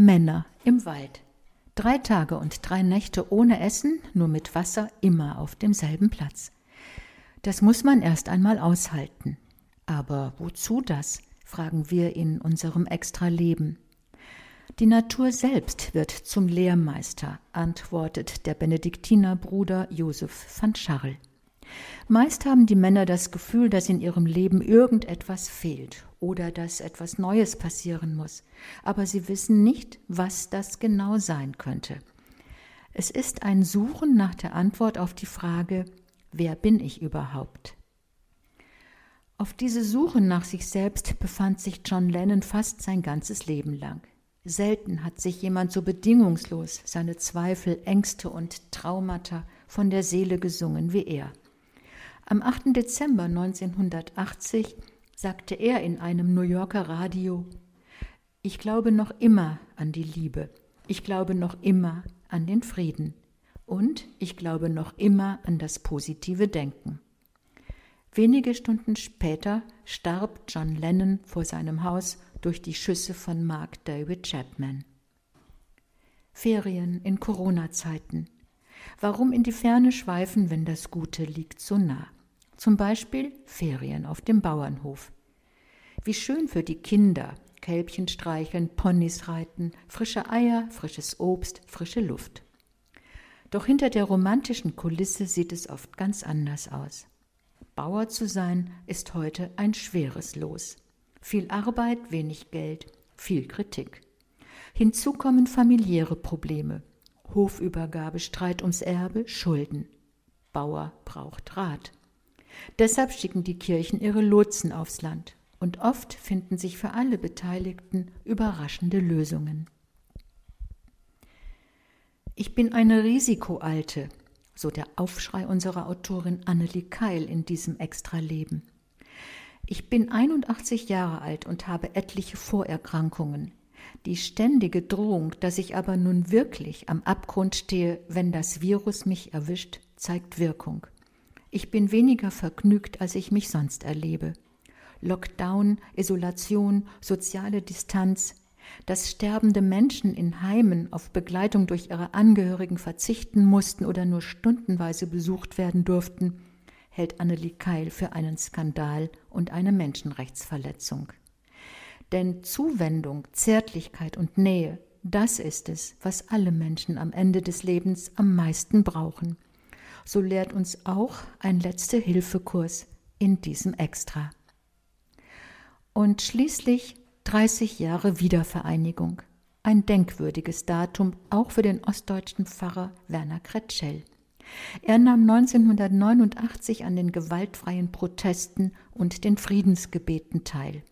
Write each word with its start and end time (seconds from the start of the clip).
Männer 0.00 0.46
im 0.62 0.84
Wald. 0.84 1.22
Drei 1.74 1.98
Tage 1.98 2.38
und 2.38 2.60
drei 2.62 2.82
Nächte 2.82 3.32
ohne 3.32 3.58
Essen, 3.58 3.98
nur 4.14 4.28
mit 4.28 4.54
Wasser, 4.54 4.86
immer 5.00 5.40
auf 5.40 5.56
demselben 5.56 6.08
Platz. 6.08 6.52
Das 7.42 7.62
muss 7.62 7.82
man 7.82 8.00
erst 8.00 8.28
einmal 8.28 8.60
aushalten. 8.60 9.38
Aber 9.86 10.34
wozu 10.38 10.82
das? 10.82 11.20
fragen 11.44 11.90
wir 11.90 12.14
in 12.14 12.40
unserem 12.40 12.86
Extra-Leben. 12.86 13.76
Die 14.78 14.86
Natur 14.86 15.32
selbst 15.32 15.94
wird 15.94 16.12
zum 16.12 16.46
Lehrmeister, 16.46 17.40
antwortet 17.50 18.46
der 18.46 18.54
Benediktinerbruder 18.54 19.88
Josef 19.90 20.46
van 20.62 20.76
Scharl. 20.76 21.16
Meist 22.08 22.46
haben 22.46 22.66
die 22.66 22.74
Männer 22.74 23.04
das 23.06 23.30
Gefühl, 23.30 23.70
dass 23.70 23.88
in 23.88 24.00
ihrem 24.00 24.26
Leben 24.26 24.60
irgendetwas 24.60 25.48
fehlt 25.48 26.06
oder 26.20 26.50
dass 26.50 26.80
etwas 26.80 27.18
Neues 27.18 27.56
passieren 27.56 28.14
muss, 28.14 28.44
aber 28.82 29.06
sie 29.06 29.28
wissen 29.28 29.62
nicht, 29.62 29.98
was 30.08 30.50
das 30.50 30.78
genau 30.78 31.18
sein 31.18 31.58
könnte. 31.58 31.98
Es 32.92 33.10
ist 33.10 33.42
ein 33.42 33.62
Suchen 33.62 34.16
nach 34.16 34.34
der 34.34 34.54
Antwort 34.54 34.98
auf 34.98 35.14
die 35.14 35.26
Frage, 35.26 35.84
wer 36.32 36.56
bin 36.56 36.80
ich 36.80 37.00
überhaupt? 37.02 37.76
Auf 39.36 39.52
diese 39.52 39.84
Suche 39.84 40.20
nach 40.20 40.44
sich 40.44 40.66
selbst 40.66 41.20
befand 41.20 41.60
sich 41.60 41.82
John 41.84 42.08
Lennon 42.08 42.42
fast 42.42 42.82
sein 42.82 43.02
ganzes 43.02 43.46
Leben 43.46 43.72
lang. 43.78 44.00
Selten 44.44 45.04
hat 45.04 45.20
sich 45.20 45.42
jemand 45.42 45.70
so 45.70 45.82
bedingungslos 45.82 46.80
seine 46.84 47.16
Zweifel, 47.16 47.80
Ängste 47.84 48.30
und 48.30 48.72
Traumata 48.72 49.44
von 49.68 49.90
der 49.90 50.02
Seele 50.02 50.38
gesungen 50.38 50.92
wie 50.92 51.04
er. 51.04 51.32
Am 52.30 52.42
8. 52.42 52.76
Dezember 52.76 53.22
1980 53.22 54.76
sagte 55.16 55.54
er 55.54 55.82
in 55.82 55.98
einem 55.98 56.34
New 56.34 56.42
Yorker 56.42 56.86
Radio, 56.86 57.46
ich 58.42 58.58
glaube 58.58 58.92
noch 58.92 59.12
immer 59.18 59.58
an 59.76 59.92
die 59.92 60.02
Liebe, 60.02 60.50
ich 60.86 61.04
glaube 61.04 61.34
noch 61.34 61.56
immer 61.62 62.04
an 62.28 62.44
den 62.44 62.62
Frieden 62.62 63.14
und 63.64 64.06
ich 64.18 64.36
glaube 64.36 64.68
noch 64.68 64.92
immer 64.98 65.38
an 65.44 65.56
das 65.56 65.78
positive 65.78 66.48
Denken. 66.48 67.00
Wenige 68.12 68.54
Stunden 68.54 68.94
später 68.96 69.62
starb 69.86 70.42
John 70.48 70.74
Lennon 70.74 71.20
vor 71.24 71.46
seinem 71.46 71.82
Haus 71.82 72.18
durch 72.42 72.60
die 72.60 72.74
Schüsse 72.74 73.14
von 73.14 73.42
Mark 73.42 73.82
David 73.86 74.24
Chapman. 74.24 74.84
Ferien 76.34 77.00
in 77.04 77.20
Corona-Zeiten. 77.20 78.28
Warum 79.00 79.32
in 79.32 79.44
die 79.44 79.52
Ferne 79.52 79.92
schweifen, 79.92 80.50
wenn 80.50 80.66
das 80.66 80.90
Gute 80.90 81.24
liegt 81.24 81.58
so 81.58 81.78
nah? 81.78 82.08
Zum 82.58 82.76
Beispiel 82.76 83.32
Ferien 83.46 84.04
auf 84.04 84.20
dem 84.20 84.40
Bauernhof. 84.40 85.12
Wie 86.02 86.12
schön 86.12 86.48
für 86.48 86.64
die 86.64 86.82
Kinder, 86.82 87.36
Kälbchen 87.60 88.08
streicheln, 88.08 88.68
Ponys 88.68 89.28
reiten, 89.28 89.70
frische 89.86 90.28
Eier, 90.28 90.68
frisches 90.72 91.20
Obst, 91.20 91.60
frische 91.68 92.00
Luft. 92.00 92.42
Doch 93.52 93.64
hinter 93.64 93.90
der 93.90 94.02
romantischen 94.02 94.74
Kulisse 94.74 95.26
sieht 95.26 95.52
es 95.52 95.68
oft 95.68 95.96
ganz 95.96 96.24
anders 96.24 96.66
aus. 96.72 97.06
Bauer 97.76 98.08
zu 98.08 98.26
sein 98.26 98.72
ist 98.86 99.14
heute 99.14 99.52
ein 99.54 99.72
schweres 99.72 100.34
Los. 100.34 100.78
Viel 101.20 101.48
Arbeit, 101.52 102.10
wenig 102.10 102.50
Geld, 102.50 102.86
viel 103.16 103.46
Kritik. 103.46 104.00
Hinzu 104.74 105.12
kommen 105.12 105.46
familiäre 105.46 106.16
Probleme. 106.16 106.82
Hofübergabe, 107.36 108.18
Streit 108.18 108.62
ums 108.62 108.82
Erbe, 108.82 109.28
Schulden. 109.28 109.88
Bauer 110.52 110.92
braucht 111.04 111.56
Rat. 111.56 111.92
Deshalb 112.78 113.12
schicken 113.12 113.44
die 113.44 113.58
Kirchen 113.58 114.00
ihre 114.00 114.20
Lotsen 114.20 114.72
aufs 114.72 115.02
Land. 115.02 115.36
Und 115.60 115.78
oft 115.80 116.14
finden 116.14 116.56
sich 116.56 116.78
für 116.78 116.92
alle 116.92 117.18
Beteiligten 117.18 118.10
überraschende 118.24 119.00
Lösungen. 119.00 119.68
Ich 122.36 122.54
bin 122.54 122.72
eine 122.72 123.02
Risikoalte, 123.02 124.08
so 124.54 124.70
der 124.70 124.86
Aufschrei 124.94 125.46
unserer 125.46 125.88
Autorin 125.88 126.42
Annelie 126.44 126.82
Keil 126.82 127.24
in 127.24 127.44
diesem 127.44 127.78
Extraleben. 127.78 128.62
Ich 129.66 129.90
bin 129.90 130.12
81 130.12 130.88
Jahre 130.88 131.20
alt 131.20 131.46
und 131.46 131.66
habe 131.66 131.96
etliche 131.96 132.36
Vorerkrankungen. 132.36 133.52
Die 134.06 134.16
ständige 134.16 134.82
Drohung, 134.82 135.34
dass 135.40 135.58
ich 135.58 135.76
aber 135.76 135.96
nun 135.96 136.30
wirklich 136.30 136.88
am 136.88 137.02
Abgrund 137.02 137.56
stehe, 137.56 138.00
wenn 138.08 138.32
das 138.32 138.60
Virus 138.60 139.04
mich 139.04 139.34
erwischt, 139.34 139.80
zeigt 139.96 140.38
Wirkung. 140.38 140.86
Ich 141.50 141.70
bin 141.70 141.92
weniger 141.92 142.30
vergnügt, 142.30 143.00
als 143.00 143.14
ich 143.14 143.32
mich 143.32 143.48
sonst 143.48 143.84
erlebe. 143.84 144.34
Lockdown, 145.00 145.78
Isolation, 145.96 146.86
soziale 147.00 147.62
Distanz, 147.62 148.34
dass 148.84 149.10
sterbende 149.10 149.62
Menschen 149.62 150.14
in 150.14 150.42
Heimen 150.42 150.92
auf 150.92 151.10
Begleitung 151.10 151.66
durch 151.66 151.88
ihre 151.88 152.12
Angehörigen 152.12 152.76
verzichten 152.76 153.44
mussten 153.44 153.86
oder 153.86 154.04
nur 154.04 154.20
stundenweise 154.20 155.06
besucht 155.06 155.56
werden 155.56 155.84
durften, 155.84 156.42
hält 156.90 157.20
Annelie 157.20 157.54
Keil 157.54 157.90
für 157.90 158.12
einen 158.12 158.36
Skandal 158.36 159.08
und 159.30 159.50
eine 159.52 159.72
Menschenrechtsverletzung. 159.72 161.12
Denn 162.12 162.42
Zuwendung, 162.42 163.26
Zärtlichkeit 163.32 164.16
und 164.16 164.36
Nähe, 164.36 164.78
das 165.02 165.38
ist 165.38 165.68
es, 165.68 165.96
was 166.02 166.28
alle 166.28 166.52
Menschen 166.52 166.98
am 166.98 167.12
Ende 167.12 167.40
des 167.40 167.62
Lebens 167.62 168.10
am 168.16 168.34
meisten 168.34 168.84
brauchen 168.84 169.38
so 170.04 170.20
lehrt 170.20 170.52
uns 170.52 170.86
auch 170.86 171.16
ein 171.38 171.60
letzte 171.60 171.96
Hilfekurs 171.96 172.86
in 173.18 173.40
diesem 173.40 173.74
Extra. 173.74 174.30
Und 175.92 176.22
schließlich 176.22 176.96
30 177.24 177.78
Jahre 177.78 178.20
Wiedervereinigung. 178.20 179.20
Ein 179.62 179.84
denkwürdiges 179.84 180.64
Datum 180.64 181.12
auch 181.28 181.50
für 181.50 181.62
den 181.62 181.84
ostdeutschen 181.84 182.46
Pfarrer 182.46 182.92
Werner 183.08 183.40
Kretschell. 183.40 184.02
Er 184.82 184.98
nahm 184.98 185.28
1989 185.28 186.84
an 186.84 186.96
den 186.96 187.12
gewaltfreien 187.12 187.92
Protesten 187.92 188.72
und 188.92 189.24
den 189.24 189.36
Friedensgebeten 189.36 190.44
teil. 190.44 190.82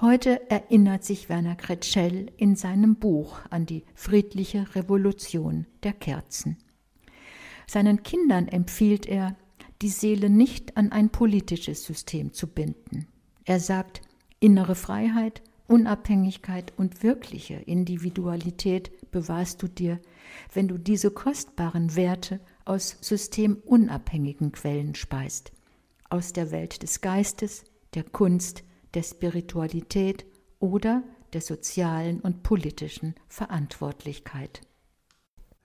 Heute 0.00 0.50
erinnert 0.50 1.04
sich 1.04 1.28
Werner 1.28 1.54
Kretschell 1.54 2.32
in 2.36 2.56
seinem 2.56 2.96
Buch 2.96 3.40
an 3.50 3.66
die 3.66 3.84
friedliche 3.94 4.74
Revolution 4.74 5.66
der 5.82 5.92
Kerzen. 5.92 6.56
Seinen 7.72 8.02
Kindern 8.02 8.48
empfiehlt 8.48 9.06
er, 9.06 9.34
die 9.80 9.88
Seele 9.88 10.28
nicht 10.28 10.76
an 10.76 10.92
ein 10.92 11.08
politisches 11.08 11.82
System 11.86 12.34
zu 12.34 12.46
binden. 12.46 13.06
Er 13.46 13.60
sagt, 13.60 14.02
innere 14.40 14.74
Freiheit, 14.74 15.40
Unabhängigkeit 15.68 16.74
und 16.76 17.02
wirkliche 17.02 17.54
Individualität 17.54 19.10
bewahrst 19.10 19.62
du 19.62 19.68
dir, 19.68 19.98
wenn 20.52 20.68
du 20.68 20.76
diese 20.76 21.10
kostbaren 21.10 21.96
Werte 21.96 22.40
aus 22.66 22.98
systemunabhängigen 23.00 24.52
Quellen 24.52 24.94
speist, 24.94 25.50
aus 26.10 26.34
der 26.34 26.50
Welt 26.50 26.82
des 26.82 27.00
Geistes, 27.00 27.64
der 27.94 28.04
Kunst, 28.04 28.64
der 28.92 29.02
Spiritualität 29.02 30.26
oder 30.58 31.04
der 31.32 31.40
sozialen 31.40 32.20
und 32.20 32.42
politischen 32.42 33.14
Verantwortlichkeit. 33.28 34.60